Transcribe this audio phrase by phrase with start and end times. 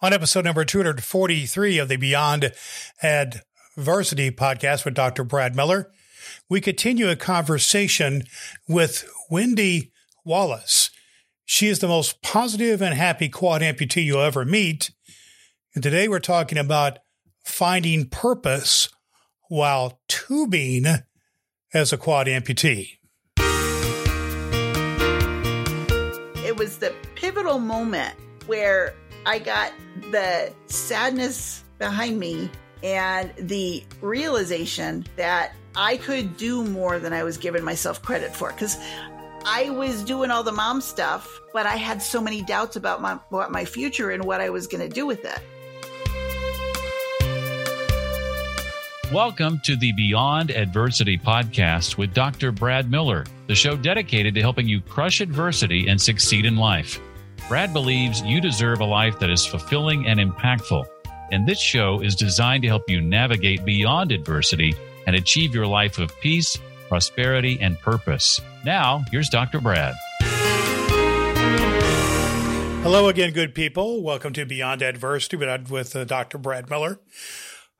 [0.00, 2.52] On episode number 243 of the Beyond
[3.02, 5.24] Adversity podcast with Dr.
[5.24, 5.90] Brad Miller,
[6.48, 8.24] we continue a conversation
[8.68, 9.92] with Wendy
[10.24, 10.90] Wallace.
[11.44, 14.90] She is the most positive and happy quad amputee you'll ever meet.
[15.74, 16.98] And today we're talking about
[17.44, 18.88] finding purpose
[19.48, 20.86] while tubing
[21.72, 22.98] as a quad amputee.
[26.44, 28.94] It was the pivotal moment where
[29.26, 29.72] I got
[30.10, 32.50] the sadness behind me
[32.82, 38.52] and the realization that I could do more than I was giving myself credit for.
[38.52, 38.76] Because
[39.46, 43.18] I was doing all the mom stuff, but I had so many doubts about my,
[43.30, 45.40] about my future and what I was going to do with it.
[49.10, 52.52] Welcome to the Beyond Adversity podcast with Dr.
[52.52, 57.00] Brad Miller, the show dedicated to helping you crush adversity and succeed in life.
[57.46, 60.86] Brad believes you deserve a life that is fulfilling and impactful.
[61.30, 64.74] And this show is designed to help you navigate beyond adversity
[65.06, 66.56] and achieve your life of peace,
[66.88, 68.40] prosperity, and purpose.
[68.64, 69.60] Now, here's Dr.
[69.60, 69.94] Brad.
[72.82, 74.02] Hello again, good people.
[74.02, 76.38] Welcome to Beyond Adversity with, uh, Dr.
[76.38, 76.98] Brad Miller.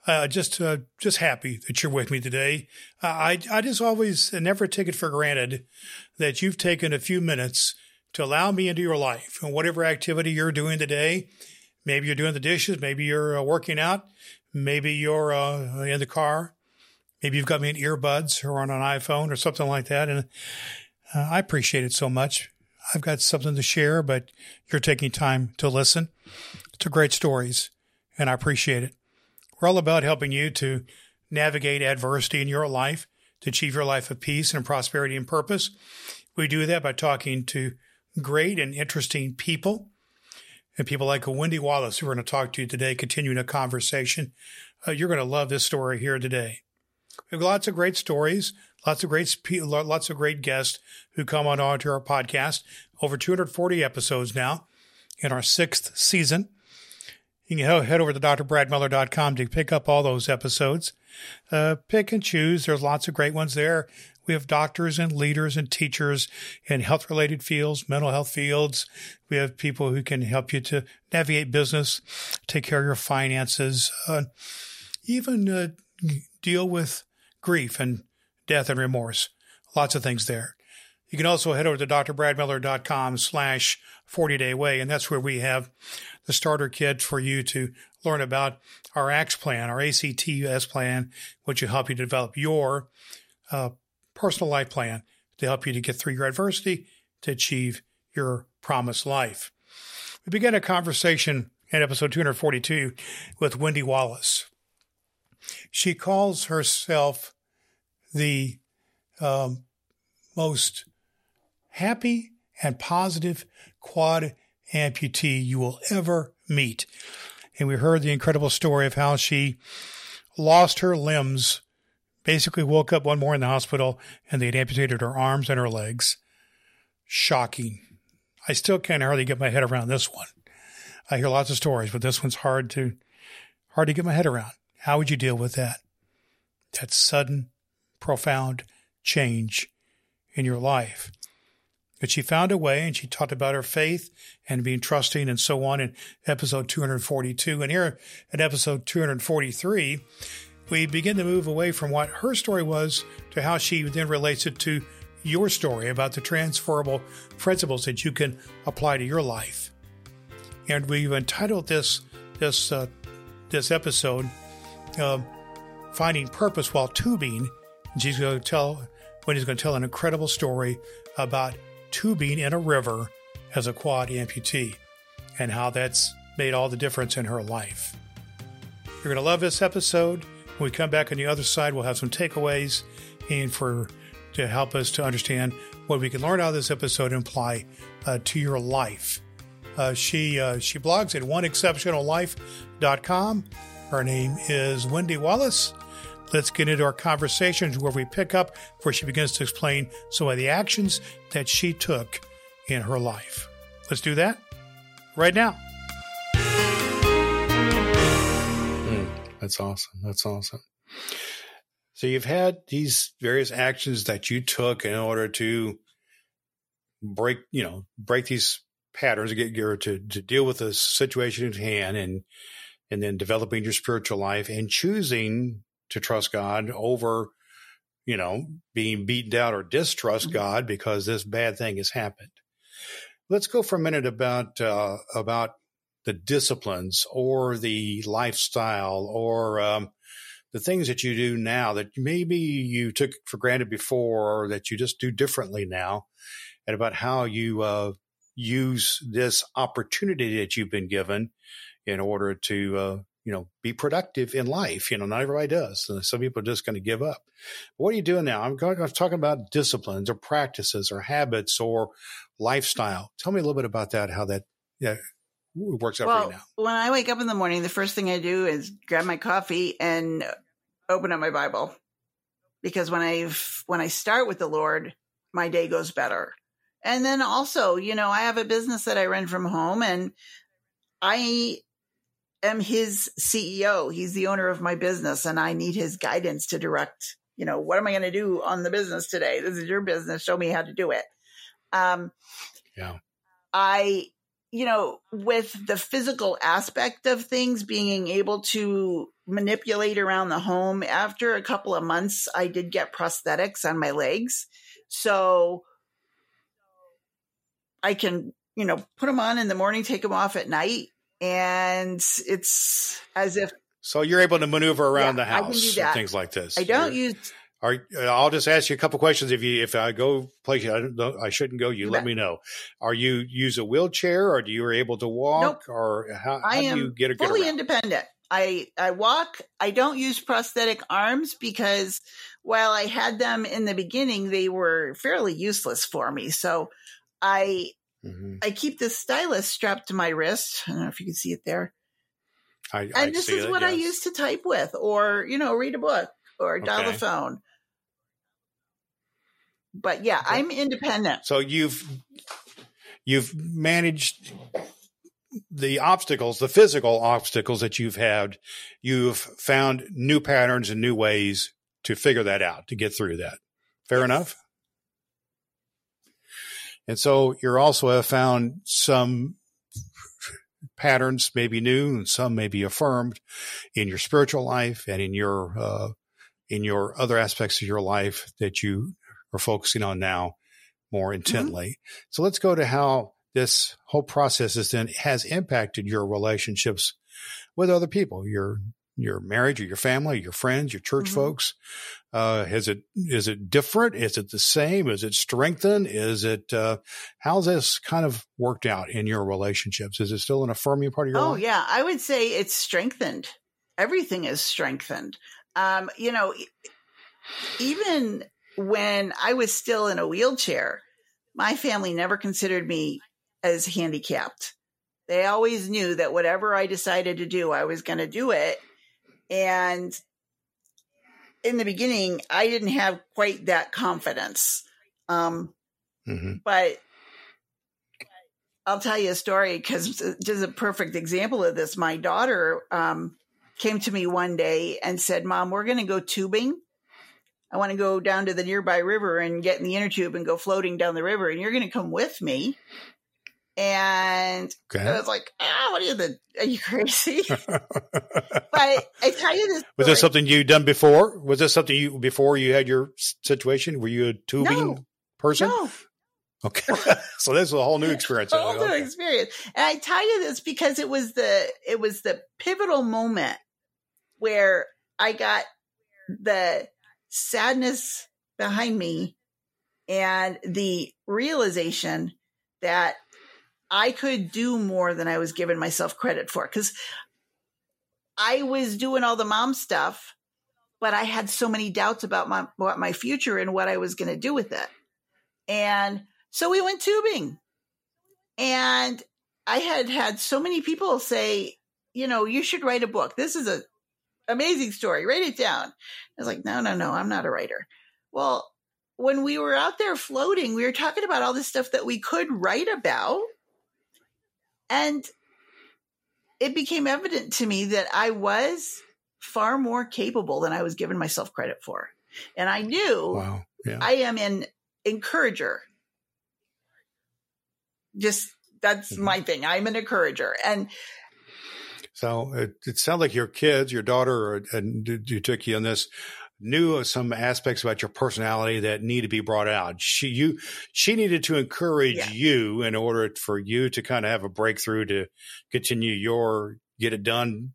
[0.07, 2.69] Uh, just, uh, just happy that you're with me today.
[3.03, 5.65] Uh, I, I just always never take it for granted
[6.19, 7.75] that you've taken a few minutes
[8.15, 11.29] to allow me into your life and whatever activity you're doing today.
[11.85, 12.81] Maybe you're doing the dishes.
[12.81, 14.07] Maybe you're uh, working out.
[14.53, 16.55] Maybe you're uh, in the car.
[17.23, 20.09] Maybe you've got me in earbuds or on an iPhone or something like that.
[20.09, 20.25] And
[21.15, 22.51] uh, I appreciate it so much.
[22.95, 24.31] I've got something to share, but
[24.71, 26.09] you're taking time to listen.
[26.79, 27.71] to great stories,
[28.19, 28.95] and I appreciate it.
[29.61, 30.85] We're all about helping you to
[31.31, 33.07] navigate adversity in your life,
[33.41, 35.71] to achieve your life of peace and prosperity and purpose.
[36.37, 37.73] We do that by talking to
[38.21, 39.91] great and interesting people.
[40.77, 43.45] And people like Wendy Wallace, who we're going to talk to you today, continuing a
[43.45, 44.33] conversation.
[44.87, 46.61] Uh, you're going to love this story here today.
[47.31, 48.53] We have lots of great stories,
[48.85, 50.81] lots of great, lots of great guests
[51.15, 52.63] who come on onto our podcast.
[53.01, 54.67] Over 240 episodes now
[55.21, 56.49] in our sixth season.
[57.47, 60.93] You can head over to drbradmiller.com to pick up all those episodes.
[61.53, 62.67] Uh, pick and choose.
[62.67, 63.87] There's lots of great ones there.
[64.27, 66.29] We have doctors and leaders and teachers
[66.67, 68.87] in health related fields, mental health fields.
[69.29, 72.01] We have people who can help you to navigate business,
[72.47, 74.25] take care of your finances, uh,
[75.05, 75.69] even uh,
[76.43, 77.05] deal with
[77.41, 78.05] grief and
[78.47, 79.29] death and remorse.
[79.77, 80.57] Lots of things there.
[81.11, 84.81] You can also head over to drbradmiller.com slash 40 day way.
[84.81, 85.71] And that's where we have
[86.27, 87.73] the starter kit for you to
[88.05, 88.59] learn about
[88.95, 91.11] our ACTS plan, our ACTS plan,
[91.45, 92.89] which will help you develop your
[93.51, 93.71] uh,
[94.15, 95.03] personal life plan
[95.39, 96.87] to help you to get through your adversity
[97.23, 97.83] to achieve
[98.15, 99.53] your promised life.
[100.25, 102.93] We began a conversation in episode 242
[103.41, 104.47] with Wendy Wallace.
[105.71, 107.35] She calls herself
[108.13, 108.59] the
[109.21, 109.65] um,
[110.37, 110.85] most
[111.71, 112.33] happy
[112.63, 113.45] and positive
[113.81, 114.35] quad
[114.73, 116.87] amputee you will ever meet.
[117.59, 119.59] And we heard the incredible story of how she
[120.39, 121.61] lost her limbs
[122.25, 123.99] basically woke up one morning in the hospital
[124.31, 126.17] and they'd amputated her arms and her legs.
[127.07, 127.81] Shocking.
[128.49, 130.27] I still can't hardly get my head around this one.
[131.11, 132.95] I hear lots of stories, but this one's hard to
[133.69, 134.53] hard to get my head around.
[134.81, 135.79] How would you deal with that?
[136.81, 137.51] That sudden,
[138.01, 138.65] profound
[139.03, 139.71] change
[140.35, 141.13] in your life.
[142.01, 144.11] But she found a way and she talked about her faith
[144.49, 145.95] and being trusting and so on in
[146.27, 147.63] episode 242.
[147.63, 147.99] And here
[148.33, 150.01] in episode 243,
[150.71, 154.47] we begin to move away from what her story was to how she then relates
[154.47, 154.83] it to
[155.23, 157.01] your story about the transferable
[157.39, 159.71] principles that you can apply to your life.
[160.69, 162.03] And we've entitled this
[162.39, 162.87] this uh,
[163.51, 164.29] this episode
[164.99, 165.19] uh,
[165.93, 167.49] "Finding Purpose While Tubing."
[167.93, 168.89] And she's going to tell
[169.27, 170.79] Wendy's going to tell an incredible story
[171.17, 171.55] about
[171.91, 173.09] tubing in a river
[173.55, 174.77] as a quad amputee
[175.39, 177.97] and how that's made all the difference in her life.
[178.87, 180.25] You're going to love this episode.
[180.59, 182.85] When we come back on the other side, we'll have some takeaways
[183.29, 183.89] and for
[184.35, 185.53] to help us to understand
[185.87, 187.65] what we can learn out of this episode and apply
[188.07, 189.23] uh, to your life.
[189.77, 193.45] Uh, she uh, she blogs at oneexceptionallife.com.
[193.91, 195.73] Her name is Wendy Wallace.
[196.33, 200.29] Let's get into our conversations where we pick up where she begins to explain some
[200.29, 202.21] of the actions that she took
[202.69, 203.49] in her life.
[203.91, 204.41] Let's do that
[205.17, 205.57] right now.
[209.45, 210.01] That's awesome.
[210.03, 210.61] That's awesome.
[211.93, 215.79] So you've had these various actions that you took in order to
[217.03, 218.63] break, you know, break these
[218.95, 222.23] patterns get your to to deal with the situation at hand and
[222.91, 227.29] and then developing your spiritual life and choosing to trust God over
[228.07, 230.35] you know being beaten down or distrust Mm-hmm.
[230.35, 232.31] God because this bad thing has happened.
[233.29, 235.51] Let's go for a minute about uh, about
[236.05, 239.91] the disciplines or the lifestyle or um,
[240.53, 244.71] the things that you do now that maybe you took for granted before or that
[244.71, 246.07] you just do differently now,
[246.67, 247.93] and about how you uh,
[248.37, 251.31] use this opportunity that you've been given
[251.87, 254.91] in order to uh, you know be productive in life.
[254.91, 255.91] You know, not everybody does.
[256.03, 257.23] Some people are just going to give up.
[257.77, 258.43] What are you doing now?
[258.43, 261.91] I'm, talking about disciplines or practices or habits or
[262.39, 263.11] lifestyle.
[263.19, 264.11] Tell me a little bit about that.
[264.11, 264.45] How that
[264.79, 264.97] yeah
[265.55, 266.43] works out for well, you now.
[266.57, 269.17] when I wake up in the morning, the first thing I do is grab my
[269.17, 270.25] coffee and
[270.89, 271.75] open up my Bible.
[272.63, 273.31] Because when I
[273.67, 274.95] when I start with the Lord,
[275.33, 276.35] my day goes better.
[276.83, 280.13] And then also, you know, I have a business that I run from home and
[281.01, 281.59] I
[282.43, 283.93] am his CEO.
[283.93, 287.59] He's the owner of my business and I need his guidance to direct, you know,
[287.59, 289.41] what am I going to do on the business today?
[289.41, 290.23] This is your business.
[290.23, 291.05] Show me how to do it.
[291.73, 292.13] Um,
[292.77, 292.99] Yeah.
[293.53, 294.09] I,
[294.55, 300.85] you know, with the physical aspect of things, being able to manipulate around the home,
[300.85, 304.47] after a couple of months, I did get prosthetics on my legs.
[304.87, 305.65] So
[307.83, 310.87] I can, you know, put them on in the morning, take them off at night.
[311.21, 311.97] And
[312.29, 316.57] it's as if So you're able to maneuver around Yeah, the house things like this.
[316.57, 317.33] I don't You're- use
[317.65, 319.31] Are, I'll just ask you a couple questions.
[319.33, 322.03] If you if I go places I don't know, I shouldn't go, you You let
[322.03, 322.05] bet.
[322.05, 322.39] me know.
[322.81, 325.69] Are you use a wheelchair, or do you are able to walk, Nope.
[325.69, 327.51] or how, how I do you get, get fully around?
[327.51, 328.05] independent.
[328.31, 329.41] I I walk.
[329.61, 332.01] I don't use prosthetic arms because
[332.43, 336.31] while I had them in the beginning, they were fairly useless for me.
[336.31, 336.71] So
[337.23, 337.71] I
[338.05, 338.39] Mhm.
[338.43, 340.65] I keep this stylus strapped to my wrist.
[340.67, 341.73] I don't know if you can see it there.
[342.73, 343.81] I, I And this see is that, what I yes.
[343.81, 346.93] use to type with, or you know, read a book or dial Okay.
[346.93, 347.41] the phone.
[349.75, 351.27] But yeah, I'm independent.
[351.27, 351.87] So you've
[353.05, 354.33] you've managed
[355.51, 358.39] the obstacles, the physical obstacles that you've had.
[358.83, 361.53] You've found new patterns and new ways
[361.85, 363.39] to figure that out to get through that.
[363.89, 364.05] Fair Yes.
[364.05, 364.37] enough.
[366.87, 369.37] And so you're also have found some
[370.77, 373.21] patterns, maybe new, and some may be affirmed
[373.75, 375.89] in your spiritual life and in your uh,
[376.49, 378.95] in your other aspects of your life that you
[379.35, 380.37] are focusing on now
[380.93, 381.79] more intently.
[382.11, 386.95] So let's go to how this whole process is then has impacted your relationships
[387.57, 388.61] with other people, your
[388.97, 391.15] your marriage or your family, your friends, your church Mhm.
[391.15, 391.55] folks.
[392.13, 393.97] Uh, is it is it different?
[393.97, 394.89] Is it the same?
[394.89, 395.89] Is it strengthened?
[395.89, 396.79] Is it uh,
[397.19, 399.99] how's this kind of worked out in your relationships?
[399.99, 401.41] Is it still an affirming part of your Oh life?
[401.43, 403.29] yeah, I would say it's strengthened.
[403.77, 405.19] Everything is strengthened.
[405.57, 406.33] Um, you know,
[407.59, 408.25] even
[408.57, 410.83] when I was still in a wheelchair,
[411.35, 413.01] my family never considered me
[413.43, 414.55] as handicapped.
[415.09, 418.59] They always knew that whatever I decided to do, I was going to do it.
[419.29, 419.93] And
[421.43, 424.65] in the beginning, I didn't have quite that confidence.
[425.09, 425.53] Um,
[426.07, 426.79] hmm but
[428.67, 431.77] I'll tell you a story because just a perfect example of this.
[431.77, 433.17] My daughter um,
[433.59, 436.59] came to me one day and said, "Mom, we're going to go tubing.
[437.55, 440.15] I want to go down to the nearby river and get in the inner tube
[440.17, 442.59] and go floating down the river, and you're going to come with me."
[443.57, 445.95] And I was like, "Ah, what are you?
[445.95, 447.71] The, are you crazy?" but
[448.53, 449.65] I tell you this.
[449.79, 451.19] Was this something you'd done before?
[451.21, 452.93] Was this something you before you had your
[453.23, 453.81] situation?
[453.81, 454.85] Were you a tubing No.
[455.19, 455.49] person?
[455.49, 455.71] No,
[456.45, 456.75] Okay,
[457.19, 458.33] so this is a whole new experience.
[458.35, 458.83] whole new Okay.
[458.83, 459.31] experience.
[459.55, 463.39] And I tell you this because it was the it was the pivotal moment
[464.19, 464.67] where
[464.99, 465.45] I got
[466.09, 466.69] the
[467.15, 469.17] sadness behind me
[469.89, 472.13] and the realization
[472.61, 472.97] that
[473.71, 476.45] I could do more than I was giving myself credit for.
[476.45, 476.73] Because
[478.19, 480.17] I was doing all the mom stuff,
[480.81, 483.95] but I had so many doubts about my about my future and what I was
[483.95, 484.69] going to do with it.
[485.47, 486.03] And
[486.33, 487.39] so we went tubing.
[488.39, 489.01] And
[489.47, 491.55] I had had so many people say,
[491.93, 493.15] you know, you should write a book.
[493.17, 493.63] This is a
[494.29, 495.07] amazing story.
[495.07, 495.67] Write it down.
[495.67, 495.73] I
[496.19, 497.67] was like, no, no, no, I'm not a writer.
[498.13, 498.49] Well,
[498.97, 501.99] when we were out there floating, we were talking about all this stuff that we
[501.99, 503.21] could write about.
[504.71, 505.05] And
[506.41, 508.81] it became evident to me that I was
[509.21, 511.89] far more capable than I was giving myself credit for.
[512.37, 513.45] And I knew Wow.
[513.65, 513.79] Yeah.
[513.81, 514.45] I am an
[514.85, 515.63] encourager.
[517.97, 519.05] Just That's mm-hmm.
[519.05, 519.45] my thing.
[519.45, 520.35] I'm an encourager.
[520.45, 520.69] And
[521.95, 525.89] so it, it sounds like your kids, your daughter, and you took you on this
[526.41, 529.81] knew some aspects about your personality that need to be brought out.
[529.81, 530.39] She you
[530.73, 532.11] she needed to encourage yeah.
[532.11, 535.07] you in order for you to kind of have a breakthrough to
[535.51, 537.53] continue your get it done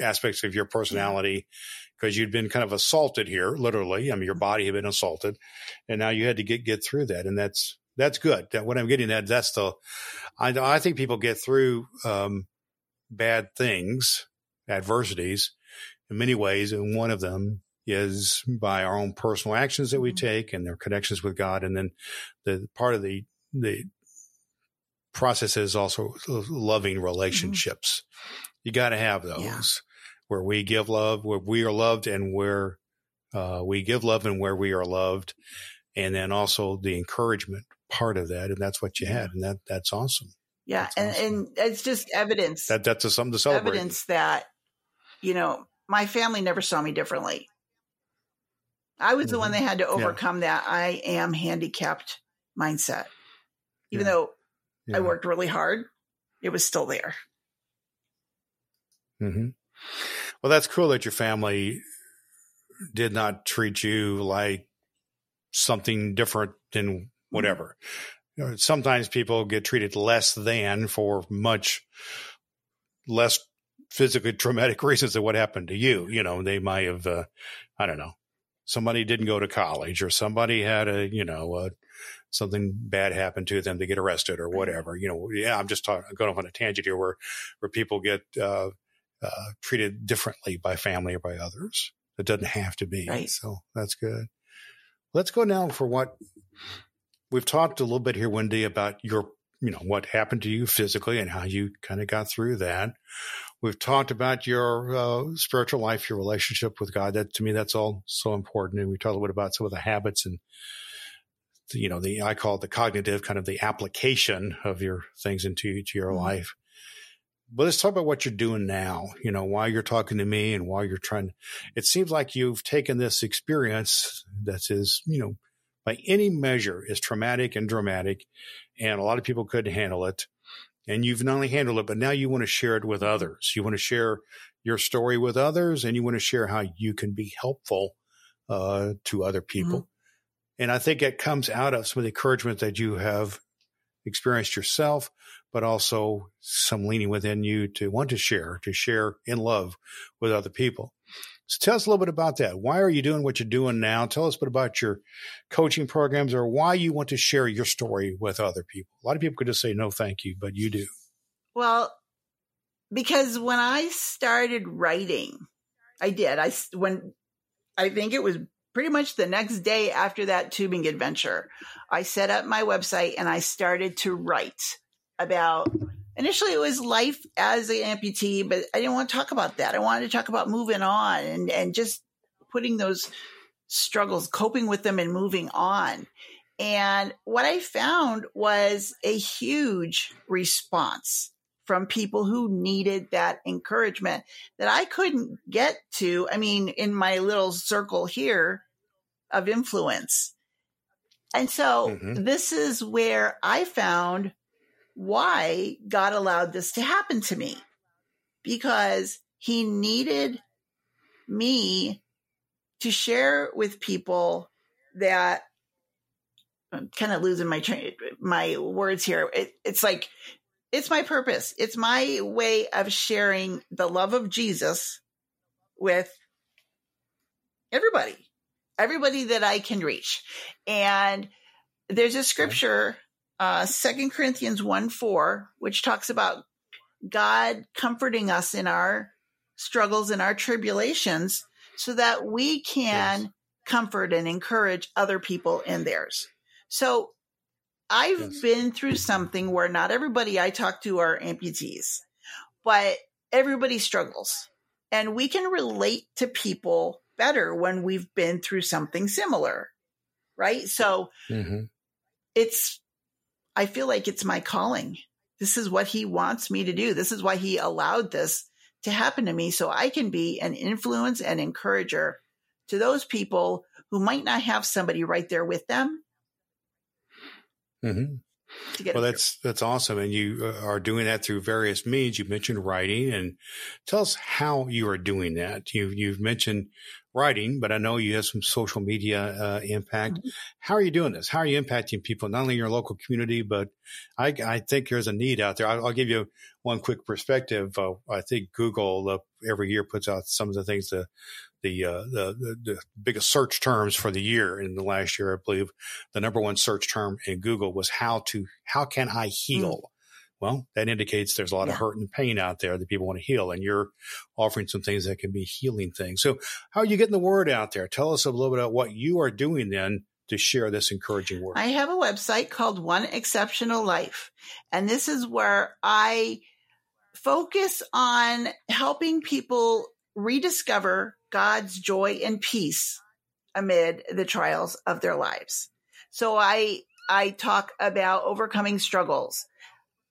[0.00, 1.46] aspects of your personality
[2.00, 4.10] because you'd been kind of assaulted here, literally.
[4.10, 5.36] I mean, your body had been assaulted,
[5.88, 8.46] and now you had to get get through that, and that's that's good.
[8.52, 9.72] That what I'm getting at, that's the
[10.38, 12.46] I I think people get through um,
[13.10, 14.26] bad things,
[14.68, 15.52] adversities,
[16.08, 20.10] in many ways, and one of them is by our own personal actions that we
[20.10, 20.26] mm-hmm.
[20.26, 21.90] take and their connections with God, and then
[22.44, 23.84] the part of the the
[25.12, 27.04] process is also loving mm-hmm.
[27.04, 28.02] relationships.
[28.02, 28.46] Mm-hmm.
[28.64, 29.42] You got to have those.
[29.42, 29.60] Yeah
[30.30, 32.78] where we give love, where we are loved, and where
[33.34, 35.34] uh, we give love and where we are loved,
[35.96, 39.56] and then also the encouragement part of that, and that's what you had, and that
[39.66, 40.28] that's awesome.
[40.70, 41.26] Yeah, that's and awesome.
[41.26, 43.70] and it's just evidence that that's a, something to celebrate.
[43.70, 44.44] Evidence that
[45.20, 47.48] you know my family never saw me differently.
[49.00, 49.32] I was mm-hmm.
[49.32, 49.64] the one mm-hmm.
[49.64, 50.58] that had to overcome yeah.
[50.58, 52.20] that I am handicapped
[52.56, 53.06] mindset.
[53.90, 54.12] Even yeah.
[54.12, 54.30] though
[54.86, 54.98] yeah.
[54.98, 55.86] I worked really hard,
[56.40, 57.16] it was still there.
[59.20, 59.48] Mm-hmm.
[60.40, 61.82] Well, that's cool that your family
[62.94, 64.68] did not treat you like
[65.50, 67.04] something different than mm-hmm.
[67.30, 67.76] whatever.
[68.36, 71.82] You know, sometimes people get treated less than for much
[73.06, 73.38] less
[73.90, 76.08] physically traumatic reasons than what happened to you.
[76.08, 77.24] You know, they might have, uh,
[77.78, 78.12] I don't know,
[78.64, 81.68] somebody didn't go to college or somebody had a, you know, uh,
[82.30, 84.96] something bad happened to them, they get arrested or whatever.
[84.96, 87.16] You know, yeah, I'm just talking, going off on a tangent here where,
[87.58, 88.70] where people get, uh,
[89.22, 91.92] uh, treated differently by family or by others.
[92.18, 93.06] It doesn't have to be.
[93.08, 93.28] Right.
[93.28, 94.26] So that's good.
[95.12, 96.16] Let's go now for what
[97.30, 100.66] we've talked a little bit here, Wendy, about your, you know, what happened to you
[100.66, 102.94] physically and how you kind of got through that.
[103.62, 107.14] We've talked about your uh, spiritual life, your relationship with God.
[107.14, 108.80] That to me, that's all so important.
[108.80, 110.38] And we talked a little bit about some of the habits and
[111.72, 115.44] you know, the I call it the cognitive kind of the application of your things
[115.44, 116.24] into to your mm-hmm.
[116.24, 116.54] life
[117.52, 119.08] but let's talk about what you're doing now.
[119.22, 121.32] You know, why you're talking to me and why you're trying.
[121.74, 125.34] It seems like you've taken this experience that is, you know,
[125.90, 128.24] by any measure is traumatic and dramatic,
[128.78, 130.28] and a lot of people couldn't handle it.
[130.86, 133.54] And you've not only handled it, but now you want to share it with others.
[133.56, 134.20] You want to share
[134.62, 137.96] your story with others, and you want to share how you can be helpful
[138.48, 139.80] uh, to other people.
[139.80, 140.62] Mm-hmm.
[140.62, 143.40] And I think it comes out of some of the encouragement that you have
[144.06, 145.10] experienced yourself,
[145.52, 149.76] but also some leaning within you to want to share, to share in love
[150.20, 150.92] with other people.
[151.50, 152.60] So tell us a little bit about that.
[152.60, 154.06] Why are you doing what you're doing now?
[154.06, 155.00] Tell us a bit about your
[155.50, 158.92] coaching programs or why you want to share your story with other people.
[159.02, 160.86] A lot of people could just say no, thank you, but you do.
[161.56, 161.92] Well,
[162.92, 165.38] because when I started writing,
[166.00, 166.38] I did.
[166.38, 167.14] I when
[167.76, 168.38] I think it was
[168.72, 171.50] pretty much the next day after that tubing adventure,
[171.90, 174.78] I set up my website and I started to write
[175.18, 175.68] about
[176.20, 179.74] initially it was life as an amputee, but I didn't want to talk about that.
[179.74, 182.02] I wanted to talk about moving on and, and just
[182.52, 183.10] putting those
[183.68, 186.06] struggles, coping with them and moving on.
[186.58, 191.32] And what I found was a huge response
[191.64, 194.24] from people who needed that encouragement
[194.58, 196.28] that I couldn't get to.
[196.30, 198.62] I mean, in my little circle here
[199.30, 200.34] of influence.
[201.34, 202.24] And so mm-hmm.
[202.24, 204.32] this is where I found
[205.00, 207.56] why God allowed this to happen to me
[208.44, 210.38] because he needed
[211.26, 212.02] me
[212.80, 214.50] to share with people
[214.96, 215.40] that
[216.70, 219.30] I'm kind of losing my tra- my words here.
[219.32, 220.10] It, it's like
[220.70, 221.54] it's my purpose.
[221.56, 225.00] It's my way of sharing the love of Jesus
[225.78, 226.12] with
[227.72, 228.18] everybody,
[228.78, 230.22] everybody that I can reach.
[230.66, 231.26] And
[231.88, 232.98] there's a scripture,
[233.40, 236.44] uh, Second Corinthians 1 4, which talks about
[237.08, 239.12] God comforting us in our
[239.56, 243.30] struggles and our tribulations so that we can yes.
[243.64, 246.28] comfort and encourage other people in theirs.
[246.68, 247.10] So
[247.88, 248.40] I've yes.
[248.40, 252.00] been through something where not everybody I talk to are amputees,
[252.62, 252.96] but
[253.32, 254.48] everybody struggles.
[254.92, 259.68] And we can relate to people better when we've been through something similar.
[260.36, 260.68] Right.
[260.68, 261.64] So mm-hmm.
[262.34, 262.79] it's,
[263.60, 264.96] I feel like it's my calling.
[265.38, 266.94] This is what he wants me to do.
[266.94, 268.48] This is why he allowed this
[268.84, 272.18] to happen to me so I can be an influence and encourager
[272.68, 276.02] to those people who might not have somebody right there with them
[277.84, 278.16] Mm-hmm.
[278.92, 282.64] well that's that's awesome and you uh, are doing that through various means you mentioned
[282.64, 283.36] writing and
[283.86, 286.66] tell us how you are doing that you you've mentioned
[287.14, 290.28] writing but i know you have some social media uh, impact mm-hmm.
[290.60, 292.96] how are you doing this how are you impacting people not only in your local
[293.04, 293.68] community but
[294.18, 296.28] i, I think there's a need out there i'll, I'll give you
[296.62, 299.18] one quick perspective uh, i think google uh,
[299.50, 301.06] every year puts out some of the things that
[301.62, 305.34] the, uh, the, the, the biggest search terms for the year in the last year,
[305.34, 305.70] I believe
[306.12, 309.76] the number one search term in Google was how to, how can I heal?
[309.76, 309.99] Mm.
[310.40, 311.74] Well, that indicates there's a lot yeah.
[311.74, 313.88] of hurt and pain out there that people want to heal, and you're
[314.36, 316.22] offering some things that can be healing things.
[316.22, 316.38] So,
[316.70, 317.88] how are you getting the word out there?
[317.88, 321.42] Tell us a little bit about what you are doing then to share this encouraging
[321.42, 321.58] word.
[321.58, 324.30] I have a website called One Exceptional Life,
[324.72, 326.40] and this is where I
[327.14, 333.00] focus on helping people rediscover God's joy and peace
[333.54, 335.68] amid the trials of their lives.
[336.10, 339.46] So I, I talk about overcoming struggles,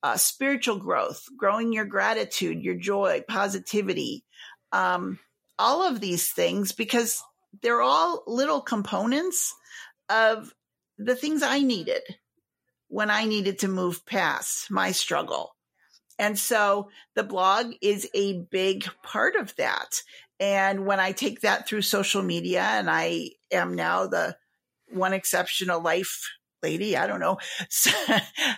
[0.02, 4.24] uh, spiritual growth, growing your gratitude, your joy, positivity,
[4.72, 5.18] um,
[5.58, 7.22] all of these things because
[7.62, 9.54] they're all little components
[10.08, 10.54] of
[10.98, 12.02] the things I needed
[12.88, 15.54] when I needed to move past my struggle.
[16.18, 20.02] And so the blog is a big part of that.
[20.38, 24.36] And when I take that through social media and I am now the
[24.88, 26.24] one exceptional life
[26.62, 27.38] lady, I don't know.
[27.70, 27.90] So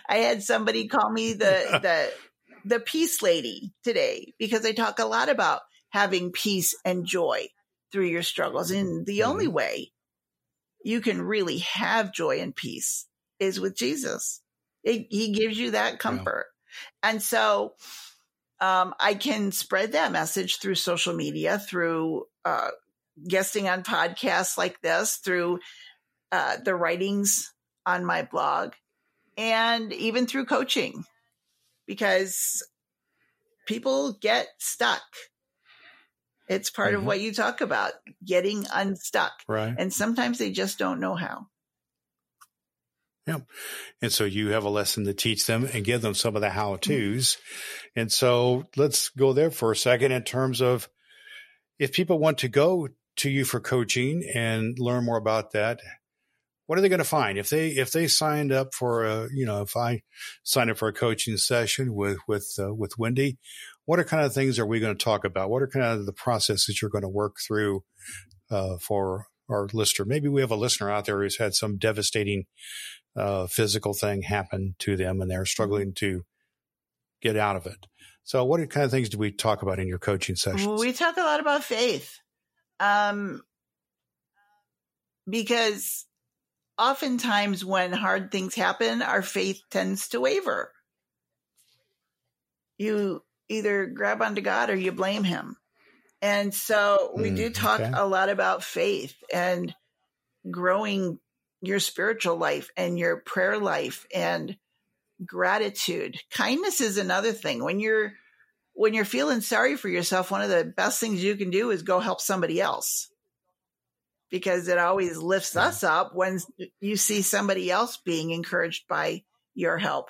[0.09, 2.11] I had somebody call me the, the,
[2.65, 7.47] the peace lady today because I talk a lot about having peace and joy
[7.91, 8.71] through your struggles.
[8.71, 9.31] And the mm-hmm.
[9.31, 9.91] only way
[10.83, 13.05] you can really have joy and peace
[13.39, 14.41] is with Jesus.
[14.83, 16.47] It, he gives you that comfort.
[17.01, 17.73] And so
[18.59, 22.69] um, I can spread that message through social media, through uh,
[23.27, 25.59] guesting on podcasts like this, through
[26.31, 27.52] uh, the writings
[27.85, 28.73] on my blog,
[29.37, 31.05] and even through coaching,
[31.87, 32.65] because
[33.67, 35.01] people get stuck.
[36.47, 36.97] It's part mm-hmm.
[36.97, 37.93] of what you talk about,
[38.25, 39.31] getting unstuck.
[39.47, 39.73] Right.
[39.77, 41.47] And sometimes they just don't know how.
[43.25, 43.39] Yeah.
[44.01, 46.49] And so you have a lesson to teach them and give them some of the
[46.49, 47.35] how to's.
[47.35, 47.99] Mm-hmm.
[48.01, 50.89] And so let's go there for a second in terms of
[51.79, 55.79] if people want to go to you for coaching and learn more about that,
[56.65, 59.45] what are they going to find if they if they signed up for a you
[59.45, 60.01] know if I
[60.43, 63.37] signed up for a coaching session with with uh, with Wendy,
[63.85, 65.49] what are kind of things are we going to talk about?
[65.49, 67.83] What are kind of the processes you're going to work through
[68.49, 70.05] uh, for our listener?
[70.05, 72.45] Maybe we have a listener out there who's had some devastating
[73.15, 76.23] uh, physical thing happen to them and they're struggling to
[77.21, 77.87] get out of it.
[78.23, 80.79] So, what kind of things do we talk about in your coaching sessions?
[80.79, 82.19] We talk a lot about faith.
[82.79, 83.43] Um,
[85.29, 86.05] because
[86.77, 90.71] oftentimes when hard things happen, our faith tends to waver.
[92.77, 95.55] You either grab onto God or you blame Him.
[96.21, 97.91] And so we mm, do talk okay.
[97.93, 99.73] a lot about faith and
[100.49, 101.19] growing
[101.61, 104.57] your spiritual life and your prayer life and
[105.25, 106.17] gratitude.
[106.31, 107.63] Kindness is another thing.
[107.63, 108.13] When you're
[108.73, 111.83] when you're feeling sorry for yourself, one of the best things you can do is
[111.83, 113.09] go help somebody else.
[114.33, 115.67] Because it always lifts yeah.
[115.67, 116.39] us up when
[116.81, 119.21] you see somebody else being encouraged by
[119.53, 120.09] your help.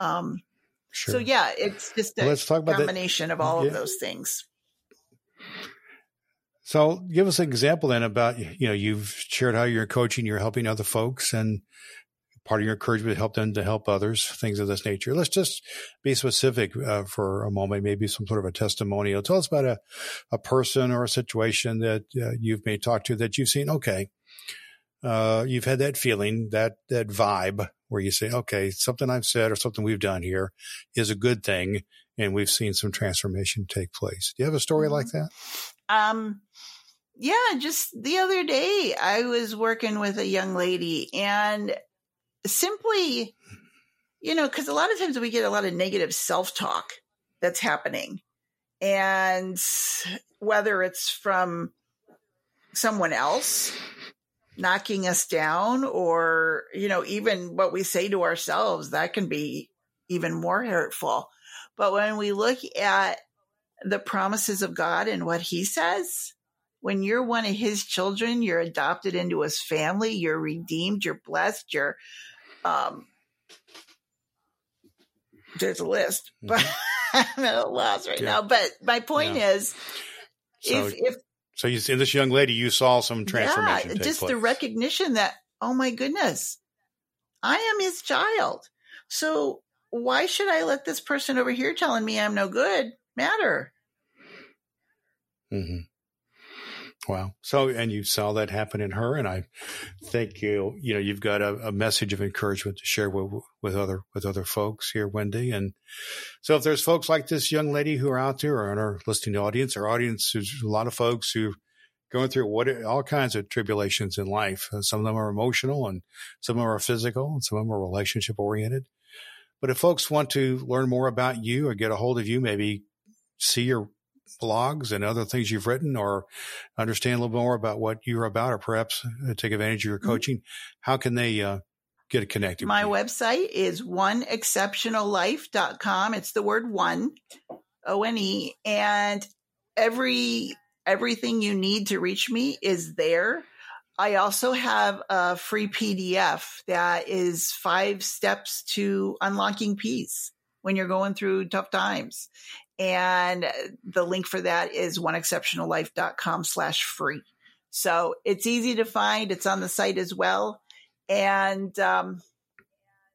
[0.00, 0.40] Um,
[0.90, 1.12] sure.
[1.12, 3.34] So yeah, it's just a let's talk about combination that.
[3.34, 3.68] of all yeah.
[3.68, 4.46] of those things.
[6.62, 10.38] So give us an example then about, you know, you've shared how you're coaching, you're
[10.38, 11.60] helping other folks and
[12.44, 15.14] part of your encouragement to help them to help others, things of this nature.
[15.14, 15.62] Let's just
[16.02, 19.22] be specific uh, for a moment, maybe some sort of a testimonial.
[19.22, 19.78] Tell us about a,
[20.32, 23.70] a person or a situation that uh, you've may talk to that you've seen.
[23.70, 24.08] Okay.
[25.04, 29.50] Uh, you've had that feeling, that, that vibe where you say, okay, something I've said
[29.50, 30.52] or something we've done here
[30.94, 31.82] is a good thing.
[32.18, 34.34] And we've seen some transformation take place.
[34.36, 34.94] Do you have a story mm-hmm.
[34.94, 35.30] like that?
[35.88, 36.42] Um,
[37.16, 41.74] yeah, just the other day, I was working with a young lady and
[42.46, 43.34] simply,
[44.20, 46.92] you know, because a lot of times we get a lot of negative self talk
[47.40, 48.20] that's happening.
[48.80, 49.60] And
[50.38, 51.72] whether it's from
[52.74, 53.76] someone else
[54.56, 59.70] knocking us down or, you know, even what we say to ourselves, that can be
[60.08, 61.28] even more hurtful.
[61.76, 63.18] But when we look at
[63.82, 66.34] the promises of God and what he says,
[66.82, 71.72] when you're one of his children, you're adopted into his family, you're redeemed, you're blessed,
[71.72, 71.96] you're
[72.64, 73.06] um
[75.58, 77.22] there's a list, but mm-hmm.
[77.38, 78.26] I'm at a loss right yeah.
[78.26, 78.42] now.
[78.42, 79.52] But my point yeah.
[79.52, 79.74] is
[80.60, 81.14] so, if if
[81.54, 83.96] so you see this young lady, you saw some transformation.
[83.96, 84.30] Yeah, just place.
[84.30, 86.58] the recognition that, oh my goodness,
[87.42, 88.66] I am his child.
[89.08, 93.72] So why should I let this person over here telling me I'm no good matter?
[95.52, 95.80] Mm-hmm.
[97.08, 97.32] Wow.
[97.42, 99.44] So, and you saw that happen in her, and I
[100.04, 103.74] think you, you know, you've got a, a message of encouragement to share with, with
[103.74, 105.50] other, with other folks here, Wendy.
[105.50, 105.72] And
[106.42, 109.00] so if there's folks like this young lady who are out there or in our
[109.04, 111.54] listening audience, our audience, there's a lot of folks who are
[112.12, 114.68] going through what all kinds of tribulations in life.
[114.72, 116.02] Uh, some of them are emotional and
[116.40, 118.84] some of them are physical and some of them are relationship oriented.
[119.60, 122.40] But if folks want to learn more about you or get a hold of you,
[122.40, 122.84] maybe
[123.38, 123.88] see your
[124.40, 126.26] blogs and other things you've written or
[126.78, 129.98] understand a little more about what you're about or perhaps uh, take advantage of your
[129.98, 130.08] mm-hmm.
[130.08, 130.42] coaching,
[130.80, 131.58] how can they uh,
[132.10, 132.66] get connected?
[132.66, 136.14] My website is oneexceptionallife.com.
[136.14, 137.10] It's the word one,
[137.86, 138.54] O N E.
[138.64, 139.26] And
[139.76, 140.54] every
[140.86, 143.44] everything you need to reach me is there.
[143.98, 150.88] I also have a free PDF that is five steps to unlocking peace when you're
[150.88, 152.28] going through tough times.
[152.78, 153.46] And
[153.84, 157.22] the link for that is oneexceptionallife.com slash free.
[157.70, 159.30] So it's easy to find.
[159.30, 160.60] It's on the site as well.
[161.08, 162.22] And, um,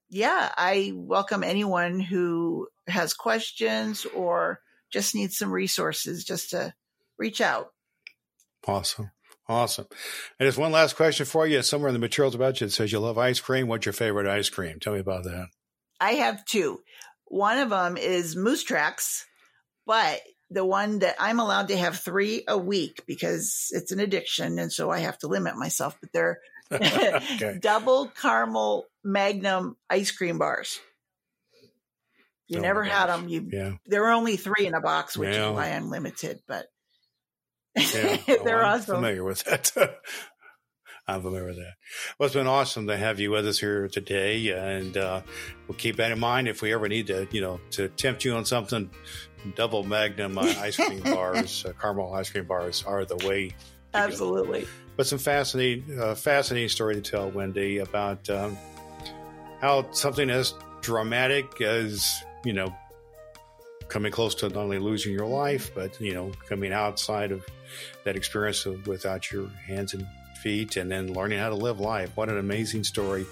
[0.09, 6.73] yeah, I welcome anyone who has questions or just needs some resources just to
[7.17, 7.73] reach out.
[8.65, 9.11] Awesome.
[9.49, 9.87] Awesome.
[10.39, 11.61] And just one last question for you.
[11.61, 13.67] Somewhere in the materials about you, it says you love ice cream.
[13.67, 14.79] What's your favorite ice cream?
[14.79, 15.47] Tell me about that.
[15.99, 16.81] I have two.
[17.27, 19.25] One of them is Moose Tracks,
[19.85, 24.59] but the one that I'm allowed to have three a week because it's an addiction.
[24.59, 26.39] And so I have to limit myself, but they're
[27.59, 30.79] double caramel magnum ice cream bars.
[32.47, 33.27] You oh never had them.
[33.27, 33.73] You, yeah.
[33.85, 35.49] there were only three in a box, which yeah.
[35.49, 36.67] is why I'm limited, but
[37.75, 38.95] yeah, oh, they're oh, awesome.
[38.95, 39.71] Familiar with that.
[41.07, 41.73] I'm familiar with that.
[42.17, 45.21] Well, it's been awesome to have you with us here today, and uh,
[45.67, 48.35] we'll keep that in mind if we ever need to, you know, to tempt you
[48.35, 48.89] on something.
[49.55, 53.51] Double Magnum uh, ice cream bars, uh, caramel ice cream bars are the way.
[53.93, 54.67] Absolutely.
[54.97, 58.57] But some fascinating, uh, fascinating story to tell, Wendy, about um,
[59.61, 62.73] how something as dramatic as you know
[63.87, 67.45] coming close to not only losing your life, but you know, coming outside of
[68.03, 70.05] that experience of, without your hands and
[70.37, 72.11] feet, and then learning how to live life.
[72.15, 73.25] What an amazing story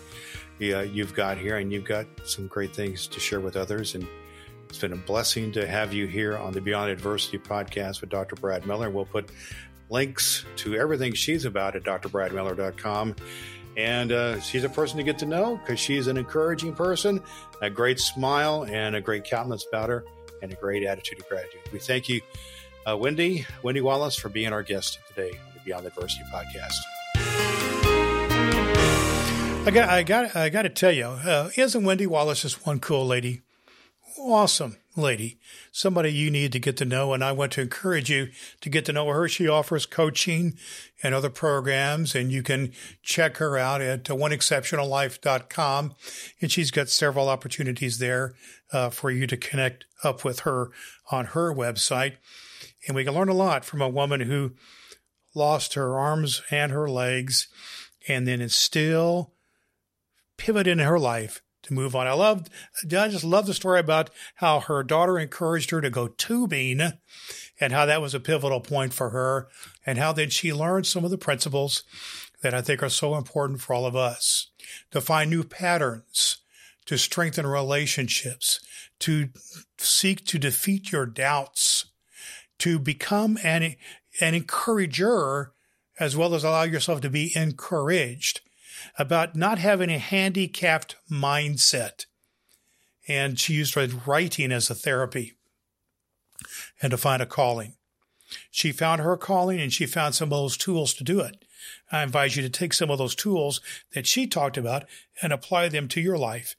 [0.60, 3.96] yeah, you've got here, and you've got some great things to share with others.
[3.96, 4.08] And
[4.70, 8.36] it's been a blessing to have you here on the Beyond Adversity podcast with Dr.
[8.36, 8.90] Brad Miller.
[8.90, 9.30] We'll put
[9.90, 13.16] links to everything she's about at drbradmiller.com.
[13.78, 17.22] And uh, she's a person to get to know because she's an encouraging person,
[17.62, 20.06] a great smile, and a great countenance about her
[20.42, 21.62] and a great attitude of gratitude.
[21.74, 22.22] We thank you,
[22.88, 26.95] uh, Wendy, Wendy Wallace, for being our guest today on the Beyond Adversity podcast.
[29.66, 32.80] I got, I got, I got to tell you, uh, isn't Wendy Wallace just one
[32.80, 33.42] cool lady?
[34.20, 35.40] Awesome lady,
[35.72, 37.14] somebody you need to get to know.
[37.14, 38.28] And I want to encourage you
[38.62, 39.28] to get to know her.
[39.28, 40.56] She offers coaching
[41.02, 45.96] and other programs, and you can check her out at oneexceptionallife.com.
[46.40, 48.36] And she's got several opportunities there
[48.72, 50.70] uh, for you to connect up with her
[51.10, 52.18] on her website.
[52.88, 54.52] And we can learn a lot from a woman who
[55.34, 57.48] lost her arms and her legs
[58.08, 59.32] and then is still
[60.38, 62.08] pivot in her life to move on.
[62.08, 62.50] I loved,
[62.86, 66.82] I just love the story about how her daughter encouraged her to go tubing
[67.60, 69.48] and how that was a pivotal point for her
[69.86, 71.84] and how then she learned some of the principles
[72.42, 74.52] that I think are so important for all of us
[74.92, 76.38] to find new patterns,
[76.86, 78.60] to strengthen relationships,
[79.00, 79.30] to
[79.78, 81.86] seek to defeat your doubts,
[82.60, 83.76] to become an,
[84.22, 85.54] an encourager
[86.00, 88.42] as well as allow yourself to be encouraged
[88.98, 92.06] about not having a handicapped mindset.
[93.08, 93.76] And she used
[94.08, 95.34] writing as a therapy
[96.82, 97.76] and to find a calling.
[98.50, 101.46] She found her calling and she found some of those tools to do it.
[101.92, 103.62] I invite you to take some of those tools
[103.94, 104.86] that she talked about
[105.22, 106.56] and apply them to your life.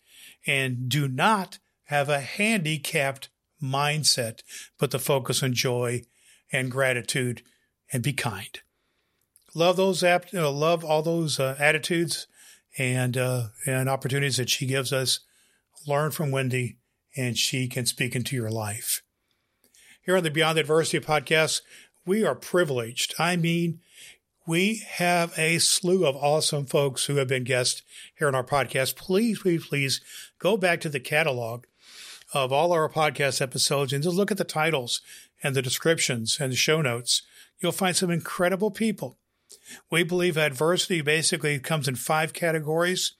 [0.46, 3.28] And do not have a handicapped
[3.62, 4.42] mindset,
[4.78, 6.02] but the focus on joy
[6.52, 7.42] and gratitude
[7.92, 8.60] and be kind
[9.56, 12.26] love those apt, love all those uh, attitudes
[12.78, 15.20] and uh, and opportunities that she gives us.
[15.86, 16.76] Learn from Wendy,
[17.16, 19.02] and she can speak into your life.
[20.02, 21.62] Here on the Beyond Adversity podcast,
[22.04, 23.14] we are privileged.
[23.18, 23.80] I mean,
[24.46, 27.82] we have a slew of awesome folks who have been guests
[28.16, 28.96] here on our podcast.
[28.96, 30.00] Please, please, please
[30.38, 31.64] go back to the catalog
[32.34, 35.00] of all our podcast episodes and just look at the titles
[35.42, 37.22] and the descriptions and the show notes.
[37.60, 39.18] You'll find some incredible people
[39.90, 43.12] we believe adversity basically comes in five categories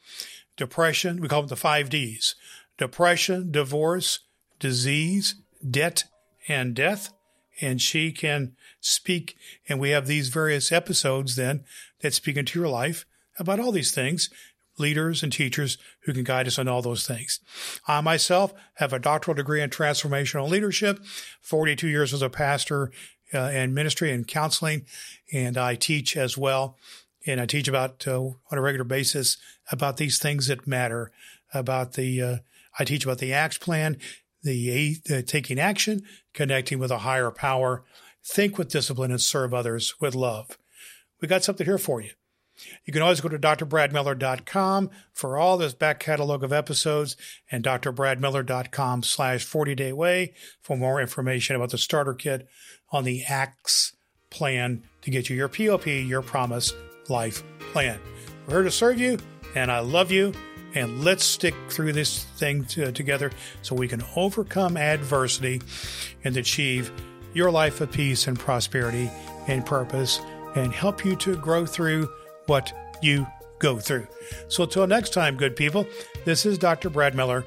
[0.57, 2.35] depression, we call them the five Ds
[2.79, 4.21] depression, divorce,
[4.59, 5.37] disease,
[5.69, 6.05] debt,
[6.49, 7.11] and death.
[7.61, 9.37] And she can speak.
[9.67, 11.65] And we have these various episodes then
[12.01, 13.07] that speak into your life
[13.39, 14.29] about all these things
[14.79, 17.41] leaders and teachers who can guide us on all those things.
[17.87, 21.01] I myself have a doctoral degree in transformational leadership,
[21.41, 22.93] 42 years as a pastor
[23.35, 24.87] uh, in ministry and counseling,
[25.33, 26.77] and I teach as well.
[27.27, 29.37] And I teach about uh, on a regular basis
[29.71, 31.11] about these things that matter.
[31.55, 32.37] About the, uh,
[32.79, 33.99] I teach about the ACTS plan,
[34.43, 36.03] the uh, taking action,
[36.35, 37.85] connecting with a higher power,
[38.25, 40.59] think with discipline, and serve others with love.
[41.21, 42.11] We got something here for you.
[42.85, 47.17] You can always go to drbradmiller.com for all this back catalog of episodes
[47.51, 52.49] and drbradmiller.com slash 40 day way for more information about the starter kit
[52.93, 53.95] on the ACTS
[54.31, 56.73] plan to get you your POP, your promise
[57.09, 57.99] life plan.
[58.47, 59.19] We're here to serve you
[59.55, 60.33] and I love you
[60.75, 63.31] and let's stick through this thing to, uh, together
[63.63, 65.63] so we can overcome adversity
[66.25, 66.93] and achieve
[67.33, 69.11] your life of peace and prosperity
[69.49, 70.21] and purpose
[70.55, 72.09] and help you to grow through
[72.47, 72.73] what
[73.03, 73.27] you
[73.59, 74.07] go through.
[74.49, 75.87] So until next time, good people,
[76.25, 76.91] this is Dr.
[76.91, 77.45] Brad Miller,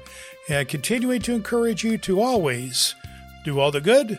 [0.48, 2.94] and continuing to encourage you to always
[3.44, 4.18] do all the good